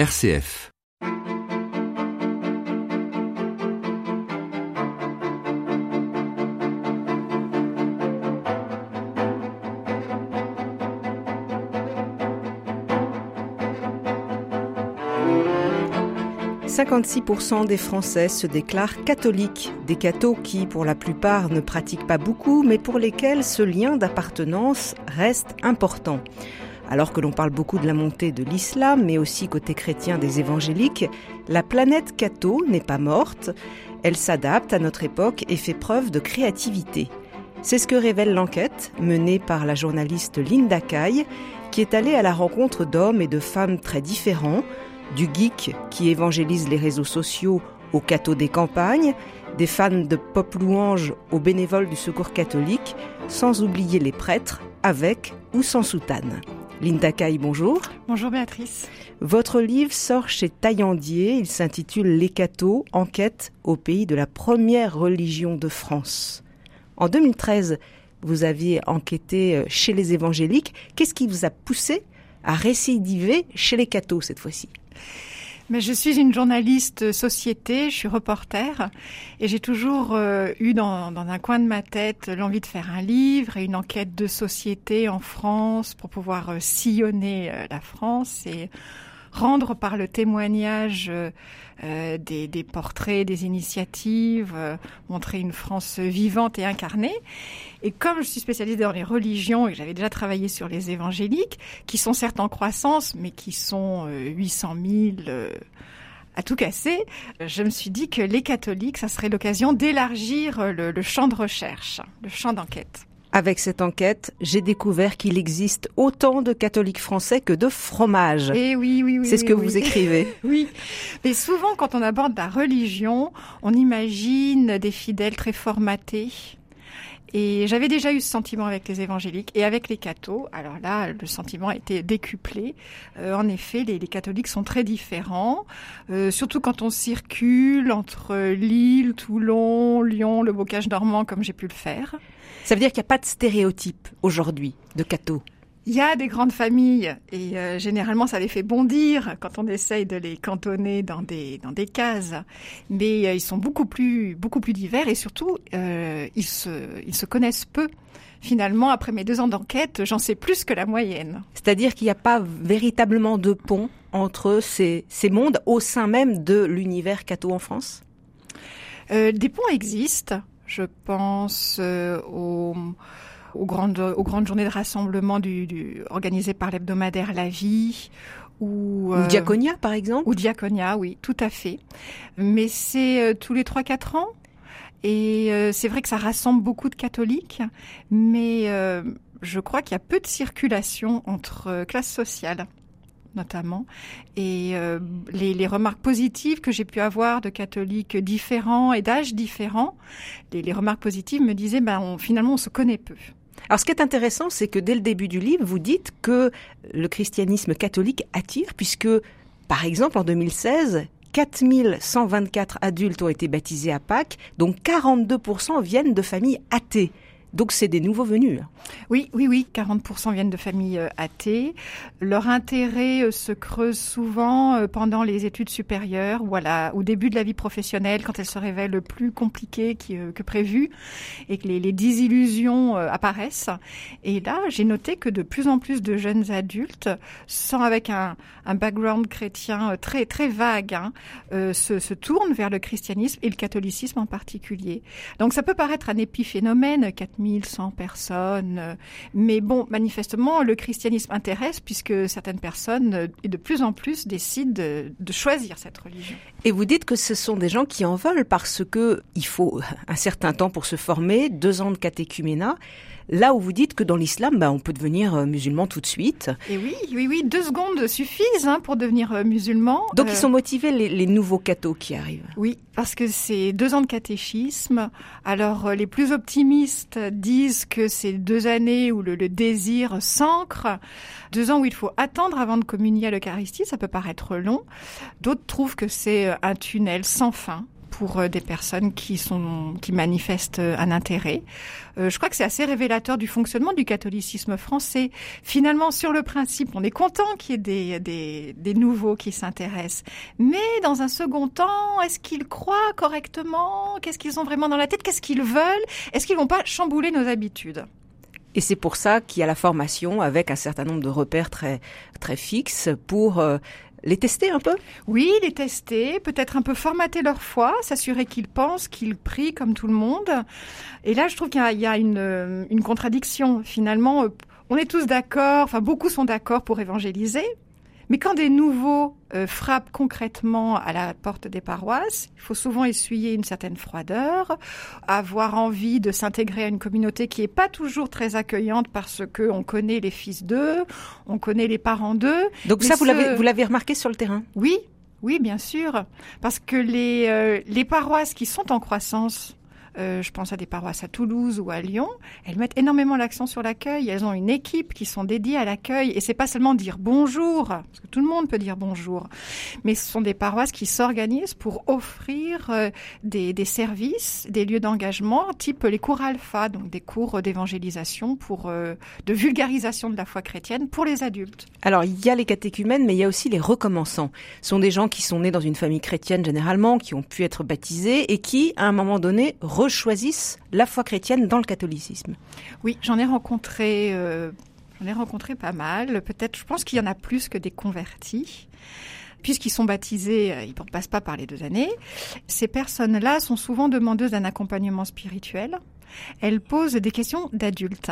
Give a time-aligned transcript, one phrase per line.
[0.00, 0.70] RCF.
[16.66, 22.16] «56% des Français se déclarent catholiques, des cathos qui, pour la plupart, ne pratiquent pas
[22.16, 26.20] beaucoup, mais pour lesquels ce lien d'appartenance reste important.
[26.90, 30.40] Alors que l'on parle beaucoup de la montée de l'islam, mais aussi côté chrétien des
[30.40, 31.08] évangéliques,
[31.48, 33.50] la planète catho n'est pas morte,
[34.02, 37.08] elle s'adapte à notre époque et fait preuve de créativité.
[37.62, 41.26] C'est ce que révèle l'enquête menée par la journaliste Linda Kay,
[41.70, 44.64] qui est allée à la rencontre d'hommes et de femmes très différents,
[45.14, 49.14] du geek qui évangélise les réseaux sociaux aux cathos des campagnes,
[49.58, 52.96] des fans de pop louange aux bénévoles du secours catholique,
[53.28, 56.40] sans oublier les prêtres avec ou sans soutane.
[56.82, 57.82] Linda Kay, bonjour.
[58.08, 58.88] Bonjour Béatrice.
[59.20, 61.34] Votre livre sort chez Taillandier.
[61.34, 66.42] Il s'intitule Les cathos, enquête au pays de la première religion de France.
[66.96, 67.78] En 2013,
[68.22, 70.72] vous aviez enquêté euh, chez les évangéliques.
[70.96, 72.02] Qu'est-ce qui vous a poussé
[72.44, 74.70] à récidiver chez les cathos cette fois-ci?
[75.70, 78.90] Mais je suis une journaliste société, je suis reporter
[79.38, 82.90] et j'ai toujours euh, eu dans, dans, un coin de ma tête l'envie de faire
[82.92, 87.80] un livre et une enquête de société en France pour pouvoir euh, sillonner euh, la
[87.80, 88.68] France et
[89.32, 91.30] rendre par le témoignage euh,
[91.84, 94.76] euh, des, des, portraits, des initiatives, euh,
[95.08, 97.14] montrer une France vivante et incarnée.
[97.82, 101.58] Et comme je suis spécialisée dans les religions et j'avais déjà travaillé sur les évangéliques,
[101.86, 104.76] qui sont certes en croissance, mais qui sont 800
[105.16, 105.38] 000
[106.36, 106.98] à tout casser,
[107.40, 111.34] je me suis dit que les catholiques, ça serait l'occasion d'élargir le, le champ de
[111.34, 113.06] recherche, le champ d'enquête.
[113.32, 118.50] Avec cette enquête, j'ai découvert qu'il existe autant de catholiques français que de fromages.
[118.50, 119.26] Et eh oui, oui, oui.
[119.28, 120.26] C'est ce que oui, vous écrivez.
[120.44, 120.66] oui.
[121.24, 126.32] Mais souvent, quand on aborde la religion, on imagine des fidèles très formatés.
[127.32, 130.48] Et j'avais déjà eu ce sentiment avec les évangéliques et avec les cathos.
[130.52, 132.74] Alors là, le sentiment a été décuplé.
[133.18, 135.64] Euh, en effet, les, les, catholiques sont très différents,
[136.10, 141.68] euh, surtout quand on circule entre Lille, Toulon, Lyon, le bocage normand, comme j'ai pu
[141.68, 142.16] le faire.
[142.64, 145.42] Ça veut dire qu'il n'y a pas de stéréotype aujourd'hui de cathos?
[145.90, 149.66] Il y a des grandes familles et euh, généralement ça les fait bondir quand on
[149.66, 152.32] essaye de les cantonner dans des dans des cases,
[152.88, 156.70] mais euh, ils sont beaucoup plus beaucoup plus divers et surtout euh, ils se
[157.04, 157.88] ils se connaissent peu.
[158.40, 161.42] Finalement, après mes deux ans d'enquête, j'en sais plus que la moyenne.
[161.54, 166.44] C'est-à-dire qu'il n'y a pas véritablement de pont entre ces, ces mondes au sein même
[166.44, 168.02] de l'univers catho en France?
[169.10, 170.40] Euh, Des ponts existent.
[170.66, 172.76] Je pense euh, aux,
[173.54, 178.10] aux, grandes, aux grandes journées de rassemblement du, du, organisées par l'hebdomadaire La Vie.
[178.60, 181.78] Ou, euh, ou, Diaconia, par exemple Ou Diaconia, oui, tout à fait.
[182.36, 184.28] Mais c'est euh, tous les 3-4 ans.
[185.02, 187.62] Et euh, c'est vrai que ça rassemble beaucoup de catholiques,
[188.10, 189.02] mais euh,
[189.40, 192.66] je crois qu'il y a peu de circulation entre classes sociales
[193.36, 193.86] notamment.
[194.34, 194.98] Et euh,
[195.30, 199.96] les, les, remarques positives que j'ai pu avoir de catholiques différents et d'âges différents,
[200.52, 203.14] les, les, remarques positives me disaient, ben, on, finalement, on se connaît peu.
[203.68, 206.50] Alors, ce qui est intéressant, c'est que dès le début du livre, vous dites que
[206.92, 209.08] le christianisme catholique attire, puisque,
[209.68, 216.22] par exemple, en 2016, 4124 adultes ont été baptisés à Pâques, dont 42% viennent de
[216.22, 217.12] familles athées.
[217.52, 218.60] Donc c'est des nouveaux venus.
[219.08, 221.74] Oui, oui, oui, 40% viennent de familles athées.
[222.20, 226.56] Leur intérêt se creuse souvent pendant les études supérieures ou
[226.94, 230.90] au début de la vie professionnelle, quand elles se révèlent plus compliquées que prévu
[231.48, 233.70] et que les, les désillusions apparaissent.
[234.24, 237.10] Et là, j'ai noté que de plus en plus de jeunes adultes,
[237.46, 241.12] sans avec un, un background chrétien très très vague, hein,
[241.52, 245.02] euh, se tournent vers le christianisme et le catholicisme en particulier.
[245.38, 248.96] Donc ça peut paraître un épiphénomène, 4100 personnes.
[249.34, 254.72] Mais bon, manifestement, le christianisme intéresse puisque certaines personnes, et de plus en plus, décident
[254.72, 256.36] de, de, choisir cette religion.
[256.64, 259.80] Et vous dites que ce sont des gens qui en veulent parce que il faut
[260.06, 262.76] un certain temps pour se former, deux ans de catéchuménat.
[263.30, 266.50] Là où vous dites que dans l'islam, bah, on peut devenir musulman tout de suite.
[266.68, 270.02] Et oui, oui, oui, deux secondes suffisent hein, pour devenir musulman.
[270.16, 270.32] Donc euh...
[270.32, 272.48] ils sont motivés les, les nouveaux cathos qui arrivent.
[272.56, 275.10] Oui, parce que c'est deux ans de catéchisme.
[275.44, 280.98] Alors les plus optimistes disent que c'est deux années où le, le désir s'ancre,
[281.52, 283.86] deux ans où il faut attendre avant de communier à l'Eucharistie.
[283.86, 284.82] Ça peut paraître long.
[285.40, 290.78] D'autres trouvent que c'est un tunnel sans fin pour des personnes qui sont qui manifestent
[290.80, 291.62] un intérêt.
[292.16, 295.30] je crois que c'est assez révélateur du fonctionnement du catholicisme français.
[295.62, 299.52] Finalement, sur le principe, on est content qu'il y ait des, des, des nouveaux qui
[299.52, 300.24] s'intéressent,
[300.58, 304.18] mais dans un second temps, est-ce qu'ils croient correctement?
[304.20, 305.22] Qu'est-ce qu'ils ont vraiment dans la tête?
[305.22, 306.04] Qu'est-ce qu'ils veulent?
[306.32, 308.04] Est-ce qu'ils vont pas chambouler nos habitudes?
[308.74, 311.70] Et c'est pour ça qu'il y a la formation avec un certain nombre de repères
[311.70, 312.00] très
[312.38, 313.78] très fixes pour euh,
[314.24, 314.96] les tester un peu?
[315.26, 319.94] Oui, les tester, peut-être un peu formater leur foi, s'assurer qu'ils pensent, qu'ils prient comme
[319.94, 320.50] tout le monde.
[321.24, 323.82] Et là, je trouve qu'il y a, une, euh, une contradiction.
[323.84, 324.48] Finalement, euh,
[324.88, 327.64] on est tous d'accord, enfin beaucoup sont d'accord pour évangéliser,
[328.30, 333.04] mais quand des nouveaux euh, frappent concrètement à la porte des paroisses, il faut souvent
[333.04, 334.78] essuyer une certaine froideur,
[335.26, 339.68] avoir envie de s'intégrer à une communauté qui est pas toujours très accueillante parce que
[339.68, 341.04] on connaît les fils d'eux,
[341.46, 342.64] on connaît les parents d'eux.
[342.86, 344.62] Donc ça, vous l'avez vous l'avez remarqué sur le terrain?
[344.76, 344.96] Oui,
[345.42, 346.24] oui, bien sûr,
[346.60, 349.76] parce que les euh, les paroisses qui sont en croissance
[350.18, 352.28] euh, je pense à des paroisses à Toulouse ou à Lyon,
[352.64, 354.28] elles mettent énormément l'accent sur l'accueil.
[354.28, 356.30] Elles ont une équipe qui sont dédiées à l'accueil.
[356.30, 359.48] Et c'est pas seulement dire bonjour, parce que tout le monde peut dire bonjour,
[360.04, 363.10] mais ce sont des paroisses qui s'organisent pour offrir euh,
[363.44, 369.14] des, services, des lieux d'engagement, type les cours alpha, donc des cours d'évangélisation pour euh,
[369.46, 371.86] de vulgarisation de la foi chrétienne pour les adultes.
[372.02, 374.50] Alors il y a les catéchumènes, mais il y a aussi les recommençants.
[374.82, 377.64] Ce sont des gens qui sont nés dans une famille chrétienne généralement, qui ont pu
[377.64, 379.76] être baptisés et qui, à un moment donné,
[380.08, 382.56] choisissent la foi chrétienne dans le catholicisme.
[383.04, 384.70] Oui, j'en ai rencontré, euh,
[385.20, 386.42] j'en ai rencontré pas mal.
[386.42, 388.88] Peut-être, je pense qu'il y en a plus que des convertis.
[389.62, 392.10] Puisqu'ils sont baptisés, euh, ils ne passent pas par les deux années.
[392.66, 395.98] Ces personnes-là sont souvent demandeuses d'un accompagnement spirituel.
[396.60, 398.30] Elles posent des questions d'adultes.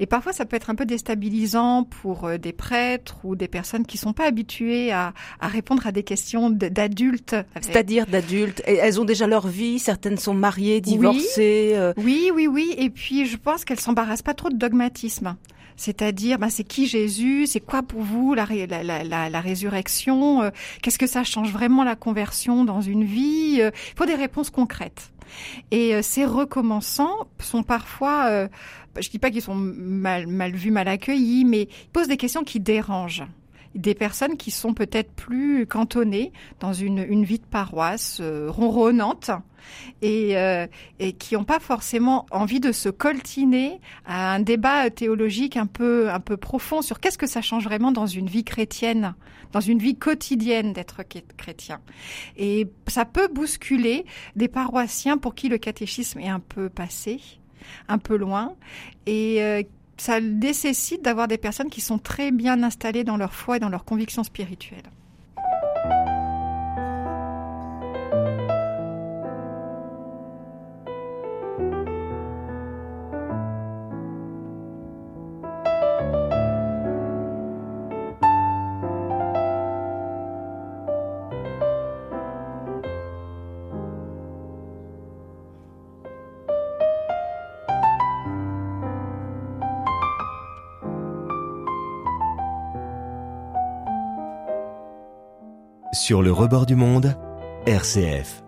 [0.00, 3.86] Et parfois, ça peut être un peu déstabilisant pour euh, des prêtres ou des personnes
[3.86, 7.36] qui sont pas habituées à, à répondre à des questions d'adultes.
[7.60, 8.62] C'est-à-dire d'adultes.
[8.66, 9.78] Elles ont déjà leur vie.
[9.78, 11.72] Certaines sont mariées, divorcées.
[11.72, 11.92] Oui, euh.
[11.98, 12.74] oui, oui, oui.
[12.78, 15.36] Et puis, je pense qu'elles s'embarrassent pas trop de dogmatisme.
[15.82, 20.50] C'est-à-dire, bah, c'est qui Jésus C'est quoi pour vous la, la, la, la résurrection euh,
[20.82, 25.12] Qu'est-ce que ça change vraiment la conversion dans une vie Il faut des réponses concrètes.
[25.70, 28.48] Et ces recommençants sont parfois
[29.00, 32.44] je dis pas qu'ils sont mal, mal vus, mal accueillis, mais ils posent des questions
[32.44, 33.24] qui dérangent
[33.74, 39.30] des personnes qui sont peut-être plus cantonnées dans une, une vie de paroisse euh, ronronnante
[40.02, 40.66] et, euh,
[40.98, 46.10] et qui n'ont pas forcément envie de se coltiner à un débat théologique un peu
[46.10, 49.14] un peu profond sur qu'est-ce que ça change vraiment dans une vie chrétienne,
[49.52, 51.02] dans une vie quotidienne d'être
[51.36, 51.80] chrétien.
[52.36, 54.04] Et ça peut bousculer
[54.36, 57.20] des paroissiens pour qui le catéchisme est un peu passé
[57.88, 58.54] un peu loin.
[59.06, 59.62] Et euh,
[59.96, 63.68] ça nécessite d'avoir des personnes qui sont très bien installées dans leur foi et dans
[63.68, 64.90] leurs convictions spirituelles.
[95.94, 97.18] Sur le rebord du monde,
[97.66, 98.42] RCF.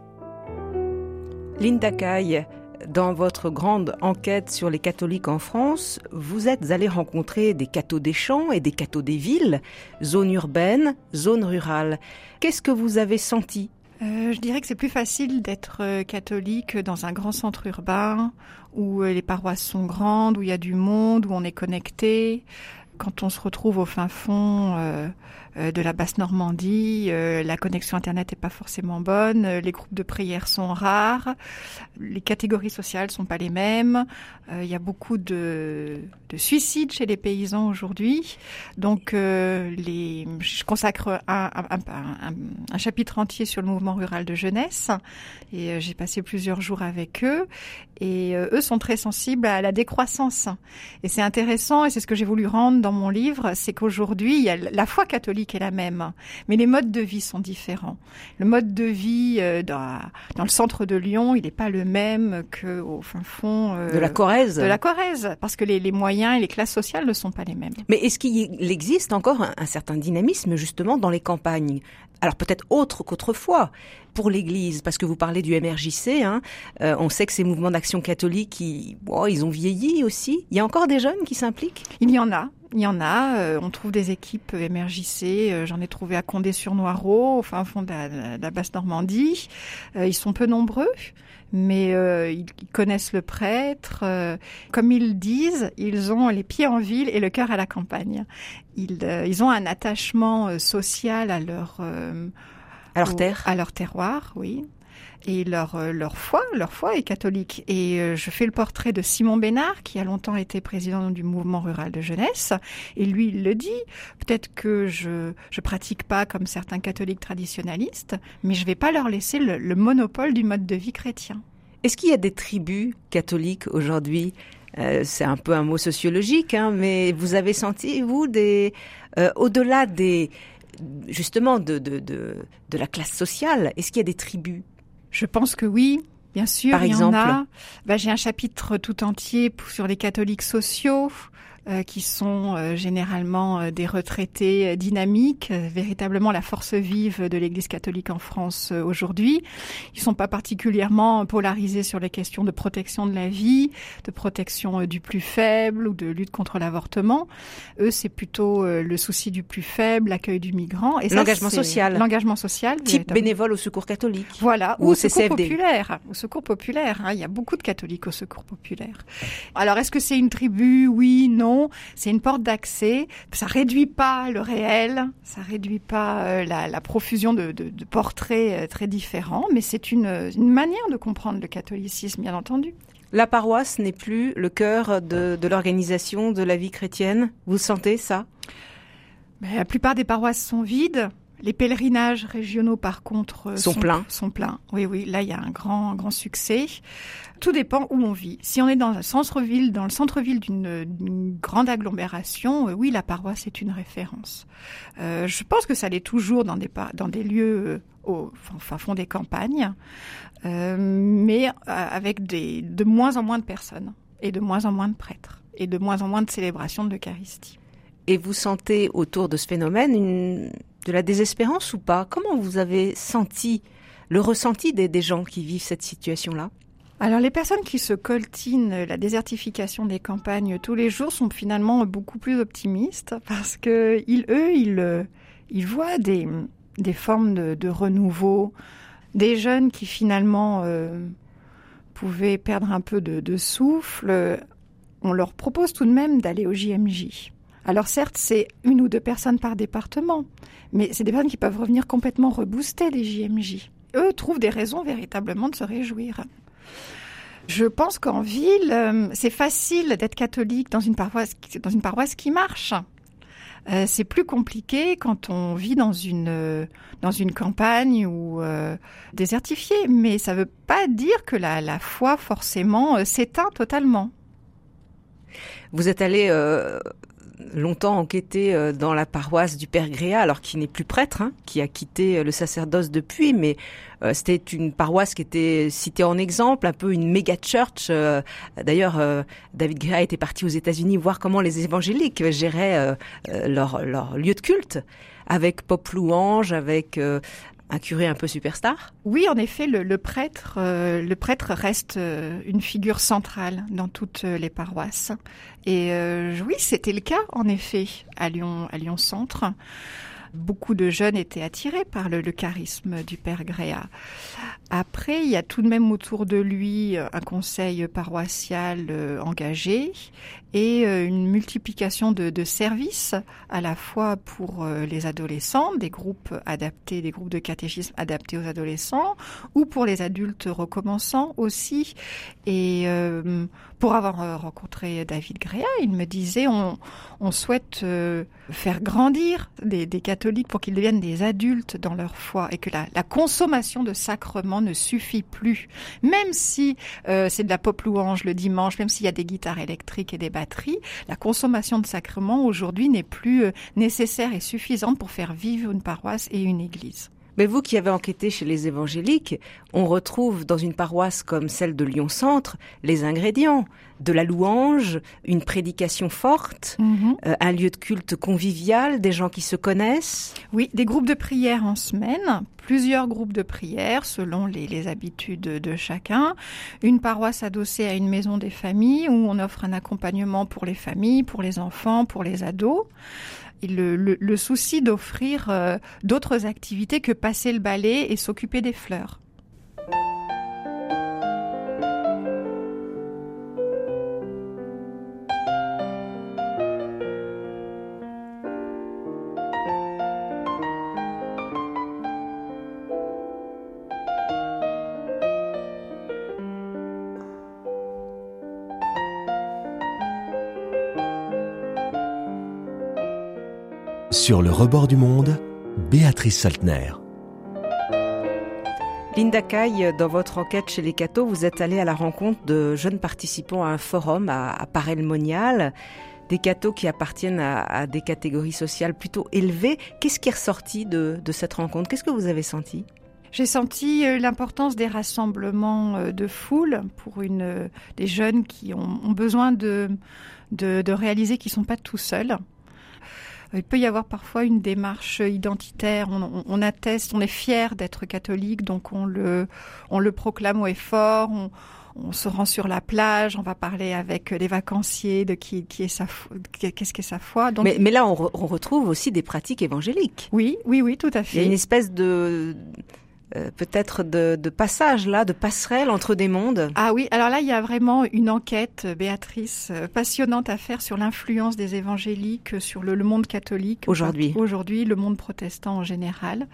[1.61, 2.47] Linda Kay,
[2.89, 8.01] dans votre grande enquête sur les catholiques en France, vous êtes allé rencontrer des cathos
[8.01, 9.61] des champs et des cathos des villes,
[10.03, 12.01] zones urbaines, zones rurales.
[12.41, 13.69] Qu'est-ce que vous avez senti?
[14.01, 18.33] Euh, je dirais que c'est plus facile d'être euh, catholique dans un grand centre urbain
[18.73, 21.53] où euh, les paroisses sont grandes, où il y a du monde, où on est
[21.53, 22.45] connecté.
[22.99, 24.77] Quand on se retrouve au fin fond
[25.57, 29.71] euh, de la basse Normandie, euh, la connexion internet n'est pas forcément bonne, euh, les
[29.71, 31.37] groupes de prière sont rares,
[32.01, 34.05] les catégories sociales sont pas les mêmes,
[34.61, 38.37] il y a beaucoup de, de, suicides chez les paysans aujourd'hui,
[38.77, 41.51] donc je consacre un,
[42.77, 44.91] chapitre entier sur le mouvement rural de jeunesse
[45.51, 47.47] et j'ai passé plusieurs jours avec eux
[48.01, 50.49] et eux sont très sensibles à la décroissance.
[51.03, 54.47] Et c'est intéressant et c'est ce que j'ai voulu rendre dans mon livre, c'est qu'aujourd'hui
[54.73, 56.13] la foi catholique est la même,
[56.49, 57.97] mais les modes de vie sont différents.
[58.39, 60.01] Le mode de vie euh, dans,
[60.37, 63.99] dans, le centre de Lyon, il n'est pas le même qu'au fin fond euh, de
[63.99, 64.57] la Corrèze.
[64.57, 67.45] De la Corrèze, parce que les, les, moyens et les classes sociales ne sont pas
[67.45, 67.73] les mêmes.
[67.89, 71.81] Mais est-ce qu'il existe encore un, un certain dynamisme justement dans les campagnes?
[72.25, 73.71] Alors peut-être autre qu'autrefois
[74.15, 76.41] pour l'Église, parce que vous parlez du MRJC, hein,
[76.81, 78.97] euh, on sait que ces mouvements d'action catholique, ils,
[79.29, 80.47] ils ont vieilli aussi.
[80.51, 81.83] Il y a encore des jeunes qui s'impliquent?
[82.01, 82.49] Il y en a.
[82.73, 86.23] Il y en a, euh, on trouve des équipes MRJC, euh, j'en ai trouvé à
[86.23, 87.91] Condé-sur-Noireau, au fond de
[88.41, 89.49] la, Basse-Normandie.
[89.95, 90.89] ils sont peu nombreux,
[91.55, 91.91] mais
[92.33, 94.05] ils, connaissent le prêtre.
[94.73, 98.25] comme ils disent, ils ont les pieds en ville et le cœur à la campagne.
[98.77, 101.81] Ils, ils ont un attachement social à leur
[102.95, 104.67] à leur terre À leur terroir, oui.
[105.27, 107.65] Et leur, euh, leur foi, leur foi est catholique.
[107.67, 111.23] Et euh, je fais le portrait de Simon Bénard, qui a longtemps été président du
[111.23, 112.53] mouvement rural de jeunesse.
[112.97, 113.69] Et lui, il le dit.
[114.19, 119.09] Peut-être que je je pratique pas comme certains catholiques traditionnalistes, mais je vais pas leur
[119.09, 121.41] laisser le, monopole du mode de vie chrétien.
[121.83, 124.35] Est-ce qu'il y a des tribus catholiques aujourd'hui?
[124.79, 128.73] Euh, C'est un peu un mot sociologique, hein, mais vous avez senti, vous, des
[129.37, 130.31] au-delà des
[131.07, 132.35] justement de, de, de,
[132.69, 134.63] de la classe sociale Est-ce qu'il y a des tribus
[135.15, 136.01] Je pense que oui.
[136.35, 137.17] Bien sûr, Par il exemple.
[137.17, 137.47] y en a.
[137.87, 141.13] Bah, j'ai un chapitre tout entier sur les catholiques sociaux.
[141.67, 147.69] Euh, qui sont euh, généralement euh, des retraités dynamiques, véritablement la force vive de l'Église
[147.69, 149.43] catholique en France aujourd'hui.
[149.95, 153.71] Ils sont pas particulièrement polarisés sur les questions de protection de la vie,
[154.05, 157.29] de protection du plus faible ou de lutte contre l'avortement.
[157.81, 161.97] Eux, c'est plutôt le souci du plus faible, l'accueil du migrant et l'engagement social.
[161.97, 164.27] L'engagement social, type bénévole au Secours catholique.
[164.41, 165.99] Voilà, ou, au secours populaire.
[166.11, 167.13] Au secours populaire, hein.
[167.15, 168.99] il y a beaucoup de catholiques au secours populaire.
[169.55, 170.89] Alors, est-ce que c'est une tribu?
[170.89, 171.54] Oui, non
[171.95, 173.09] c'est une porte d'accès.
[173.33, 177.53] Ça réduit pas le réel, ça réduit pas euh, la, profusion de,
[177.91, 182.75] portraits euh, très différents, mais c'est une, manière de comprendre le catholicisme, bien entendu.
[183.13, 187.31] La paroisse n'est plus le cœur de, l'organisation de la vie chrétienne.
[187.47, 188.27] Vous sentez ça?
[189.41, 191.09] Ben, La plupart des paroisses sont vides.
[191.45, 194.07] Les pèlerinages régionaux, par contre, euh, sont, pleins.
[194.09, 194.61] Sont pleins.
[194.73, 195.05] Oui, oui.
[195.05, 196.65] Là, il y a un grand, grand succès.
[197.39, 198.39] Tout dépend où on vit.
[198.41, 203.03] Si on est dans un centre-ville, dans le centre-ville d'une grande agglomération, euh, oui, la
[203.03, 204.47] paroisse est une référence.
[204.99, 208.95] Euh, je pense que ça l'est toujours dans des, dans des lieux au enfin, fond
[208.95, 209.75] des campagnes,
[210.47, 214.89] euh, mais avec des, de moins en moins de personnes et de moins en moins
[214.89, 217.59] de prêtres et de moins en moins de célébrations de l'Eucharistie.
[218.07, 220.51] Et vous sentez autour de ce phénomène une
[220.85, 222.07] de la désespérance ou pas?
[222.09, 223.63] Comment vous avez senti
[224.09, 226.51] le ressenti des, gens qui vivent cette situation-là?
[227.01, 231.85] Alors les personnes qui se coltinent la désertification des campagnes tous les jours sont finalement
[231.87, 235.07] beaucoup plus optimistes parce que ils, eux, ils,
[235.51, 236.29] ils voient des,
[236.79, 238.53] des formes de, renouveau,
[239.15, 241.07] des jeunes qui finalement euh,
[241.95, 244.39] pouvaient perdre un peu de, de souffle.
[245.03, 247.34] On leur propose tout de même d'aller au JMJ.
[247.67, 250.25] Alors certes, c'est une ou deux personnes par département,
[250.73, 253.71] mais c'est des personnes qui peuvent revenir complètement rebooster les JMJ.
[253.97, 256.25] Eux trouvent des raisons véritablement de se réjouir.
[257.47, 262.15] Je pense qu'en ville, euh, c'est facile d'être catholique dans une paroisse, dans une paroisse
[262.15, 262.75] qui marche.
[263.71, 266.67] Euh, c'est plus compliqué quand on vit dans une euh,
[267.01, 268.41] dans une campagne ou
[269.13, 274.11] désertifiée, mais ça ne veut pas dire que la, la foi forcément s'éteint totalement.
[275.73, 276.31] Vous êtes allé
[277.53, 281.33] longtemps enquêté euh, dans la paroisse du Père Gréa, alors qu'il n'est plus prêtre, hein,
[281.47, 283.57] qui a quitté euh, le sacerdoce depuis, mais
[284.03, 287.91] euh, c'était une paroisse qui était citée en exemple, un peu une méga church.
[288.63, 289.01] D'ailleurs,
[289.55, 292.97] David Gréa était parti aux États-Unis voir comment les évangéliques géraient
[293.47, 294.81] leur, leur lieu de culte
[295.27, 297.01] avec pop louange, avec
[297.71, 302.41] un curé un peu superstar Oui, en effet, le, prêtre, euh, le prêtre reste euh,
[302.47, 305.13] une figure centrale dans toutes euh, les paroisses.
[305.67, 305.93] Et
[306.47, 307.87] oui, c'était le cas, en effet,
[308.19, 309.47] à Lyon, à Lyon Centre.
[310.35, 313.85] Beaucoup de jeunes étaient attirés par le, charisme du père Gréa.
[314.71, 318.87] Après, il y a tout de même autour de lui un conseil paroissial
[319.25, 319.93] engagé
[320.55, 323.15] et euh, une multiplication de, services
[323.49, 328.39] à la fois pour euh, les adolescents, des groupes adaptés, des groupes de catéchisme adaptés
[328.39, 329.17] aux adolescents,
[329.55, 331.95] ou pour les adultes recommençants aussi.
[332.47, 333.47] Et euh,
[333.81, 336.79] pour avoir rencontré David Gréa, il me disait on,
[337.21, 337.85] on souhaite
[338.51, 342.71] faire grandir des, des catholiques pour qu'ils deviennent des adultes dans leur foi et que
[342.71, 345.69] la, consommation de sacrements ne suffit plus,
[346.03, 346.77] même si
[347.07, 350.19] c'est de la pop louange le dimanche, même s'il y a des guitares électriques et
[350.19, 350.31] des
[351.09, 355.83] la consommation de sacrements aujourd'hui n'est plus euh, nécessaire et suffisante pour faire vivre une
[355.83, 357.11] paroisse et une église.
[357.37, 359.41] Mais vous qui avez enquêté chez les évangéliques,
[359.73, 363.65] on retrouve dans une paroisse comme celle de Lyon-Centre les ingrédients
[364.01, 367.17] de la louange, une prédication forte, Mhm.
[367.27, 370.35] euh, un lieu de culte convivial, des gens qui se connaissent.
[370.53, 375.41] Oui, des groupes de prière en semaine, plusieurs groupes de prière selon les, les habitudes
[375.43, 376.35] de chacun,
[376.83, 380.75] une paroisse adossée à une maison des familles où on offre un accompagnement pour les
[380.75, 382.83] familles, pour les enfants, pour les ados.
[383.67, 389.21] Le souci d'offrir euh, d'autres activités que passer le balai et s'occuper des fleurs.
[414.25, 415.39] Sur le rebord du monde,
[415.91, 416.93] Béatrice Saltner.
[419.19, 422.75] Linda Kay, dans votre enquête chez les cathos, vous êtes allée à la rencontre de
[422.75, 425.75] jeunes participants à un forum à, à Paray-le-Monial,
[426.31, 429.77] des cathos qui appartiennent à, à des catégories sociales plutôt élevées.
[430.01, 431.91] Qu'est-ce qui est ressorti de, de cette rencontre?
[431.91, 432.87] Qu'est-ce que vous avez senti?
[433.31, 438.73] J'ai senti euh, l'importance des rassemblements euh, de foule pour une, euh, des jeunes qui
[438.73, 439.91] ont, ont besoin de,
[440.51, 442.39] de, de réaliser qu'ils ne sont pas tout seuls.
[443.55, 446.09] Il peut y avoir parfois une démarche identitaire.
[446.11, 449.47] On, on- on atteste, on est fier d'être catholique, donc on le,
[449.91, 451.31] on le proclame au effort.
[451.31, 451.51] On,
[451.97, 455.85] on se rend sur la plage, on va parler avec les vacanciers de qui, qui
[455.85, 457.53] est sa, foi- qu'est-ce qu'est sa foi.
[457.53, 460.29] Donc, mais, mais là, on, re- on retrouve aussi des pratiques évangéliques.
[460.33, 461.47] oui, oui, oui, tout à Il y a fait.
[461.47, 462.57] une espèce de
[463.37, 466.71] euh, peut-être de, de passage là, de passerelle entre des mondes.
[466.75, 470.57] Ah oui, alors là, il y a vraiment une enquête, euh, Béatrice, euh, passionnante à
[470.57, 473.85] faire sur l'influence des évangéliques sur le, le monde catholique.
[473.87, 474.33] Aujourd'hui.
[474.37, 476.47] Aujourd'hui, le monde protestant en général.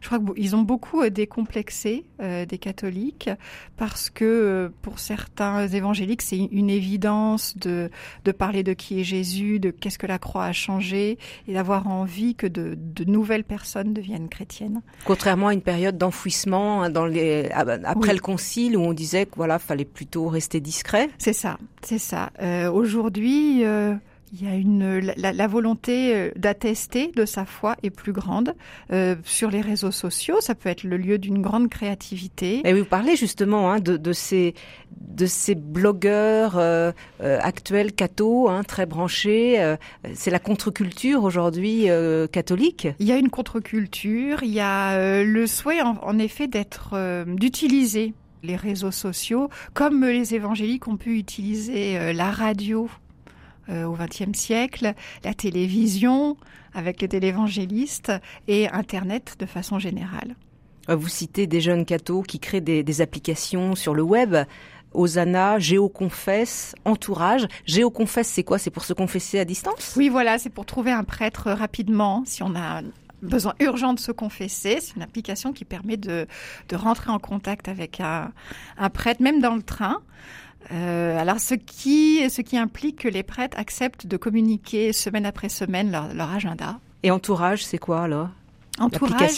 [0.00, 3.30] Je crois qu'ils ont beaucoup euh, décomplexé euh, des catholiques
[3.76, 7.90] parce que euh, pour certains évangéliques, c'est une évidence de,
[8.24, 11.86] de parler de qui est Jésus, de qu'est-ce que la croix a changé et d'avoir
[11.88, 14.80] envie que de, de nouvelles personnes deviennent chrétiennes.
[15.04, 18.14] Contrairement à une période d'enfouissement hein, dans les après Oui.
[18.14, 21.10] le concile où on disait que voilà fallait plutôt rester discret.
[21.18, 22.30] C'est ça, c'est ça.
[22.40, 23.94] Euh, Aujourd'hui, euh,
[24.32, 28.54] il y a une la, la volonté euh, d'attester de sa foi est plus grande
[28.92, 30.40] Euh, sur les réseaux sociaux.
[30.40, 32.60] Ça peut être le lieu d'une grande créativité.
[32.64, 34.54] Et oui, vous parlez justement hein, de, de ces
[34.90, 39.60] de ces blogueurs euh, actuels cathos, hein, très branchés.
[39.60, 39.76] euh,
[40.14, 41.88] c'est la contre-culture aujourd'hui
[42.32, 42.88] catholique?
[42.98, 44.42] Il y a une contre-culture.
[44.42, 46.94] Il y a le souhait, en, en effet, d'être
[47.26, 52.88] d'utiliser les réseaux sociaux comme les évangéliques ont pu utiliser la radio
[53.70, 56.36] au XXe siècle, la télévision
[56.74, 58.12] avec les télévangélistes
[58.48, 60.36] et Internet de façon générale.
[60.88, 64.36] Euh, Vous citez des jeunes cathos qui créent des, des applications sur le web.
[64.92, 67.46] Osana, Géoconfesse, Entourage.
[67.64, 68.58] Géoconfesse, c'est quoi?
[68.58, 69.94] C'est pour se confesser à distance?
[69.96, 72.82] Oui, voilà, c'est pour trouver un prêtre rapidement si on a
[73.22, 74.78] besoin urgent de se confesser.
[74.80, 76.26] C'est une application qui permet de,
[76.68, 78.32] de rentrer en contact avec un,
[78.78, 79.98] un prêtre, même dans le train.
[80.72, 85.48] Euh, alors, ce qui, ce qui implique que les prêtres acceptent de communiquer semaine après
[85.48, 86.78] semaine leur, leur agenda.
[87.02, 88.28] Et Entourage, c'est quoi alors?
[88.78, 89.30] Entourage,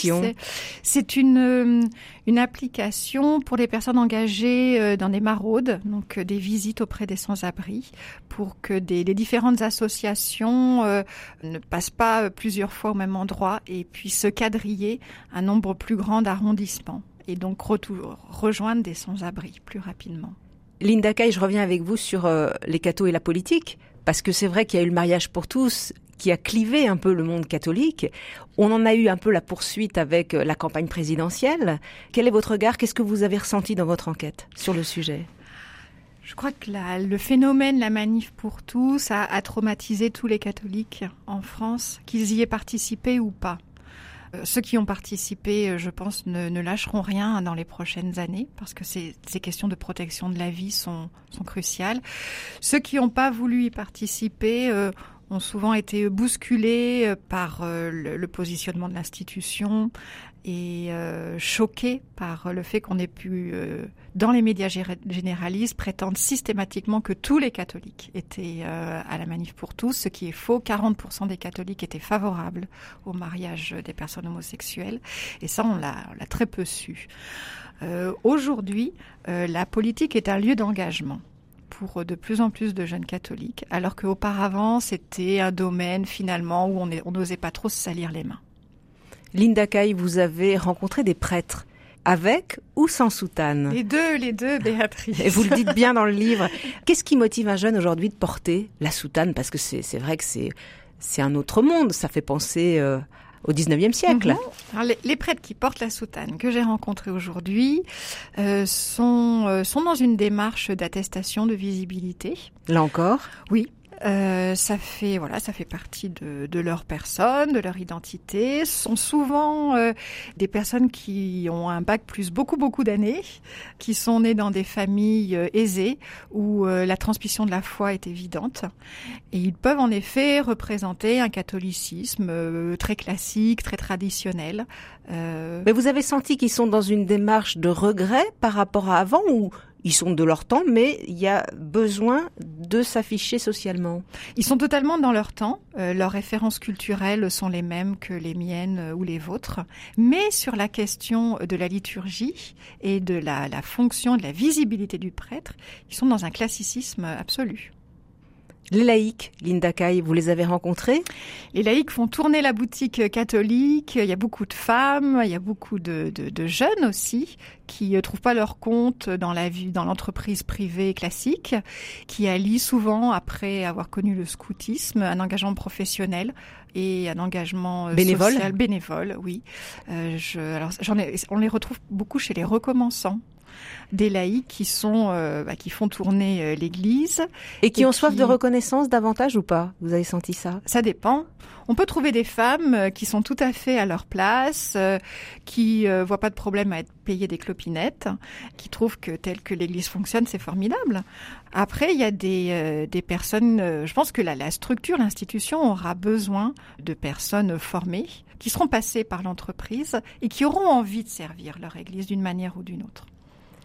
[0.83, 1.81] c'est- une, euh,
[2.27, 7.07] une application pour les personnes engagées euh, dans des maraudes, donc euh, des visites auprès
[7.07, 7.91] des sans-abri,
[8.29, 11.03] pour que des, les différentes associations euh,
[11.43, 15.01] ne passent pas plusieurs fois au même endroit et puissent quadriller
[15.33, 20.33] un nombre plus grand d'arrondissements et donc retour- rejoindre des sans-abri plus rapidement.
[20.81, 24.31] Linda Kay, je reviens avec vous sur euh, les cathos et la politique, parce que
[24.31, 27.13] c'est vrai qu'il y a eu le mariage pour tous qui a clivé un peu
[27.13, 28.07] le monde catholique.
[28.57, 31.79] On en a eu un peu la poursuite avec euh, la campagne présidentielle.
[32.11, 32.77] Quel est votre regard?
[32.77, 35.25] Qu'est-ce que vous avez ressenti dans votre enquête sur le sujet?
[36.23, 41.41] Je crois que le phénomène, la manif pour tous, a traumatisé tous les catholiques en
[41.41, 43.57] France, qu'ils y aient participé ou pas.
[44.35, 48.47] Euh, Ceux qui ont participé, euh, je pense, ne, lâcheront rien dans les prochaines années,
[48.57, 51.09] parce que ces, questions de protection de la vie sont,
[51.45, 51.99] cruciales.
[52.61, 54.91] Ceux qui n'ont pas voulu y participer euh,
[55.29, 59.89] ont souvent été bousculés par le positionnement de l'institution
[60.45, 65.75] et euh, choqués par le fait qu'on ait pu, euh, dans les médias gé- généralistes,
[65.75, 70.27] prétendre systématiquement que tous les catholiques étaient euh, à la manif pour tous, ce qui
[70.27, 70.59] est faux.
[70.59, 72.67] 40% des catholiques étaient favorables
[73.05, 74.99] au mariage des personnes homosexuelles,
[75.41, 75.95] et ça, on l'a
[76.29, 77.07] très peu su.
[77.81, 78.93] Euh, Aujourd'hui,
[79.29, 81.21] euh, la politique est un lieu d'engagement
[81.69, 86.79] pour de plus en plus de jeunes catholiques, alors qu'auparavant, c'était un domaine finalement où
[86.79, 88.39] on n'osait pas trop se salir les mains.
[89.33, 91.65] Linda Kay, vous avez rencontré des prêtres
[92.05, 93.71] avec ou sans soutane?
[93.71, 95.19] Les deux, les deux, Béatrice.
[95.19, 96.47] Et vous le dites bien dans le livre.
[96.85, 99.33] Qu'est-ce qui motive un jeune aujourd'hui de porter la soutane?
[99.33, 101.93] Parce que c'est vrai que c'est un autre monde.
[101.93, 102.99] Ça fait penser euh,
[103.45, 104.35] au 19e siècle.
[104.73, 104.91] Mhm.
[105.03, 107.83] les, prêtres qui portent la soutane que j'ai rencontrés aujourd'hui
[108.37, 112.37] euh, sont, euh, sont dans une démarche d'attestation de visibilité.
[112.67, 113.19] Là encore?
[113.51, 113.69] Oui,
[114.05, 118.65] euh, ça fait voilà, ça fait partie de, de, leur personne, de leur identité.
[118.65, 119.93] Ce sont souvent euh,
[120.35, 123.21] des personnes qui ont un bac plus beaucoup beaucoup d'années,
[123.79, 125.99] qui sont nées dans des familles euh, aisées
[126.31, 128.65] où la transmission de la foi est évidente,
[129.31, 134.65] et ils peuvent en effet représenter un catholicisme très classique, très traditionnel.
[135.09, 139.21] Mais vous avez senti qu'ils sont dans une démarche de regret par rapport à avant
[139.29, 139.51] ou
[139.83, 144.03] ils sont de leur temps, mais il y a besoin de s'afficher socialement.
[144.37, 145.59] Ils sont totalement dans leur temps.
[145.77, 149.61] Euh, leurs références culturelles sont les mêmes que les miennes euh, ou les vôtres.
[149.97, 154.97] Mais sur la question de la liturgie et de la, la fonction, de la visibilité
[154.97, 155.53] du prêtre,
[155.89, 157.71] ils sont dans un classicisme absolu.
[158.71, 161.03] Les laïcs, Linda Kay, vous les avez rencontrés?
[161.53, 163.95] Les laïcs font tourner la boutique catholique.
[163.95, 166.11] Il y a beaucoup de femmes, il y a beaucoup de,
[166.45, 171.55] jeunes aussi qui ne trouvent pas leur compte dans la vie, dans l'entreprise privée classique,
[172.07, 176.33] qui allient souvent, après avoir connu le scoutisme, un engagement professionnel
[176.75, 178.33] et un engagement euh, bénévole.
[178.33, 179.43] social bénévole, oui.
[179.89, 183.19] Euh, je, alors, j'en ai, on les retrouve beaucoup chez les recommençants
[183.91, 187.21] des laïcs qui sont euh, bah, qui font tourner euh, l'Église
[187.61, 189.73] et qui ont soif de reconnaissance davantage ou pas?
[189.81, 190.61] Vous avez senti ça?
[190.65, 191.25] Ça dépend.
[191.67, 194.77] On peut trouver des femmes euh, qui sont tout à fait à leur place,
[195.45, 198.09] qui voient pas de problème à être payées des clopinettes,
[198.57, 201.03] qui trouvent que tel que l'Église fonctionne, c'est formidable.
[201.53, 203.85] Après, il y a des, des personnes.
[203.85, 208.07] je pense que la, la structure, l'institution aura besoin de personnes formées
[208.43, 212.57] qui seront passées par l'entreprise et qui auront envie de servir leur Église d'une manière
[212.57, 213.05] ou d'une autre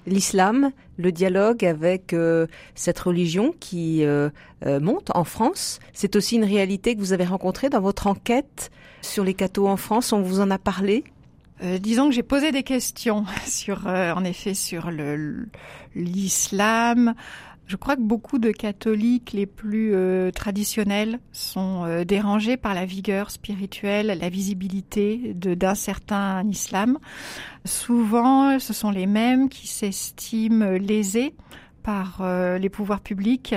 [0.07, 4.31] l'islam, le dialogue avec euh, cette religion qui euh,
[4.67, 5.81] euh, monte en France.
[5.93, 8.71] C'est aussi une réalité que vous avez rencontrée dans votre enquête
[9.03, 10.13] sur les cathos en France.
[10.13, 11.05] On vous en a parlé
[11.81, 14.93] disons que j'ai posé des questions sur, en effet, sur
[15.97, 17.15] l'islam,
[17.69, 22.87] je crois que beaucoup de catholiques les plus euh, traditionnels sont euh, dérangés par la
[22.87, 26.99] vigueur spirituelle, la visibilité d'un certain islam.
[27.67, 31.35] Souvent, ce sont les mêmes qui s'estiment lésés
[31.83, 33.55] par euh, les pouvoirs publics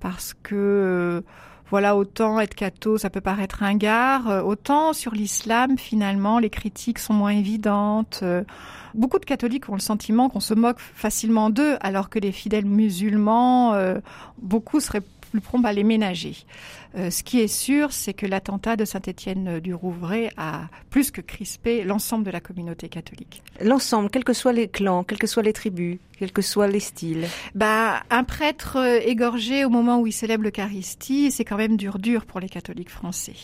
[0.00, 1.24] parce que
[1.70, 7.14] voilà, autant être catho, ça peut paraître ringard, autant sur l'islam, finalement, les critiques sont
[7.14, 8.22] moins évidentes.
[8.96, 12.64] Beaucoup de catholiques ont le sentiment qu'on se moque facilement d'eux, alors que les fidèles
[12.64, 13.98] musulmans, euh,
[14.38, 15.02] beaucoup seraient
[15.36, 16.34] plus prompts à les ménager.
[16.96, 21.20] Euh, ce qui est sûr, c'est que l'attentat de Saint-Étienne du Rouvray a plus que
[21.20, 23.42] crispé l'ensemble de la communauté catholique.
[23.60, 26.80] L'ensemble, quels que soient les clans, quelles que soient les tribus, quels que soient les
[26.80, 27.26] styles.
[27.54, 31.98] Bah, un prêtre euh, égorgé au moment où il célèbre l'Eucharistie, c'est quand même dur
[31.98, 33.34] dur pour les catholiques français.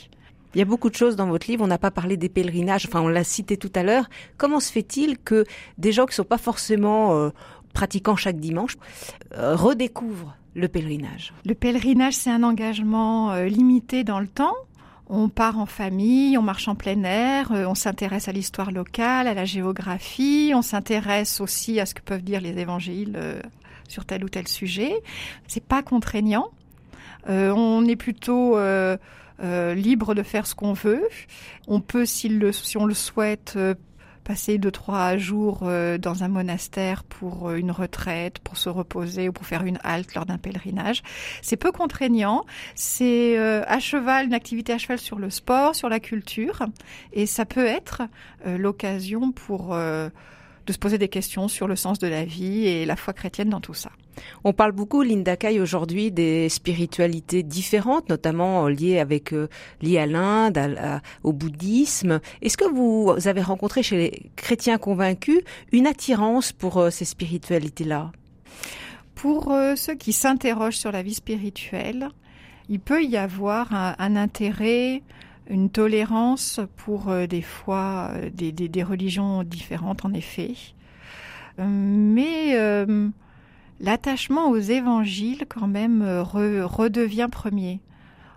[0.55, 1.65] Il y a beaucoup de choses dans votre livre.
[1.65, 2.87] On n'a pas parlé des pèlerinages.
[2.87, 4.09] Enfin, on l'a cité tout à l'heure.
[4.37, 5.45] Comment se fait-il que
[5.79, 7.31] des gens qui sont pas forcément euh,
[7.73, 8.77] pratiquants chaque dimanche
[9.35, 14.55] euh, redécouvrent le pèlerinage Le pèlerinage, c'est un engagement euh, limité dans le temps.
[15.09, 19.35] On part en famille, on marche en plein air, on s'intéresse à l'histoire locale, à
[19.35, 23.19] la géographie, on s'intéresse aussi à ce que peuvent dire les évangiles
[23.89, 24.95] sur tel ou tel sujet.
[25.49, 26.49] C'est pas contraignant.
[27.29, 28.57] on est plutôt
[29.43, 31.09] euh, libre de faire ce qu'on veut.
[31.67, 32.31] On peut, si,
[32.77, 33.75] on le souhaite, euh,
[34.25, 39.33] passer deux trois jours euh, dans un monastère pour une retraite, pour se reposer ou
[39.33, 41.03] pour faire une halte lors d'un pèlerinage.
[41.43, 42.45] C'est peu contraignant.
[42.75, 46.67] C'est à cheval, une activité à cheval sur le sport, sur la culture,
[47.13, 48.03] et ça peut être
[48.45, 49.77] l'occasion pour
[50.67, 53.49] de se poser des questions sur le sens de la vie et la foi chrétienne
[53.49, 53.91] dans tout ça.
[54.45, 59.49] On parle beaucoup, Linda Kay, aujourd'hui des spiritualités différentes, notamment liées avec euh,
[59.81, 62.21] liées à l'Inde, au bouddhisme.
[62.43, 65.41] Est-ce que vous avez rencontré chez les chrétiens convaincus
[65.73, 68.13] une attirance pour euh, ces spiritualités-là?
[69.15, 72.09] Pour euh, ceux qui s'interrogent sur la vie spirituelle,
[72.69, 75.03] il peut y avoir un intérêt
[75.49, 80.55] une tolérance pour euh, des fois euh, des, religions différentes en effet.
[81.59, 82.57] Euh, mais
[83.81, 87.81] l'attachement aux évangiles quand même redevient premier.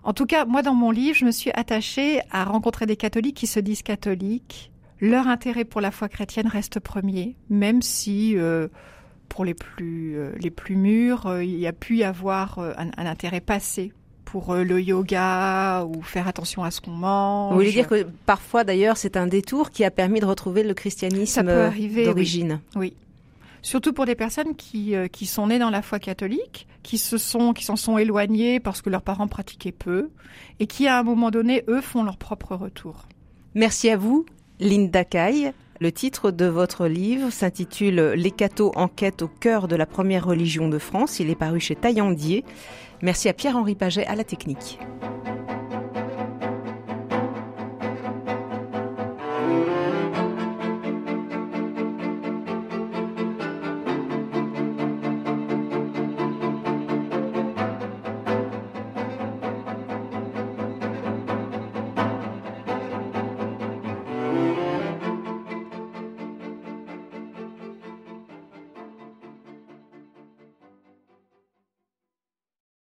[0.04, 3.38] En tout cas, moi dans mon livre, je me suis attachée à rencontrer des catholiques
[3.38, 4.72] qui se disent catholiques.
[5.00, 8.36] Leur intérêt pour la foi chrétienne reste premier, même si
[9.30, 13.94] pour les plus les plus mûrs, il y a pu y avoir un intérêt passé
[14.26, 17.52] pour euh, le yoga ou faire attention à ce qu'on mange.
[17.52, 20.74] Vous voulez dire que parfois d'ailleurs c'est un détour qui a permis de retrouver le
[20.74, 22.94] christianisme d'origine oui.
[23.66, 27.18] Surtout pour des personnes qui, euh, qui sont nées dans la foi catholique, qui se
[27.18, 30.12] sont, qui s'en sont éloignées parce que leurs parents pratiquaient peu,
[30.60, 33.08] et qui à un moment donné, eux, font leur propre retour.
[33.56, 34.28] Merci à vous,
[34.60, 35.52] Linda Caille.
[35.80, 40.70] Le titre de votre livre s'intitule Les cathos enquête au cœur de la première religion
[40.70, 41.20] de France.
[41.20, 42.46] Il est paru chez Taillandier.
[43.06, 44.80] Merci à Pierre-Henri Paget à la technique.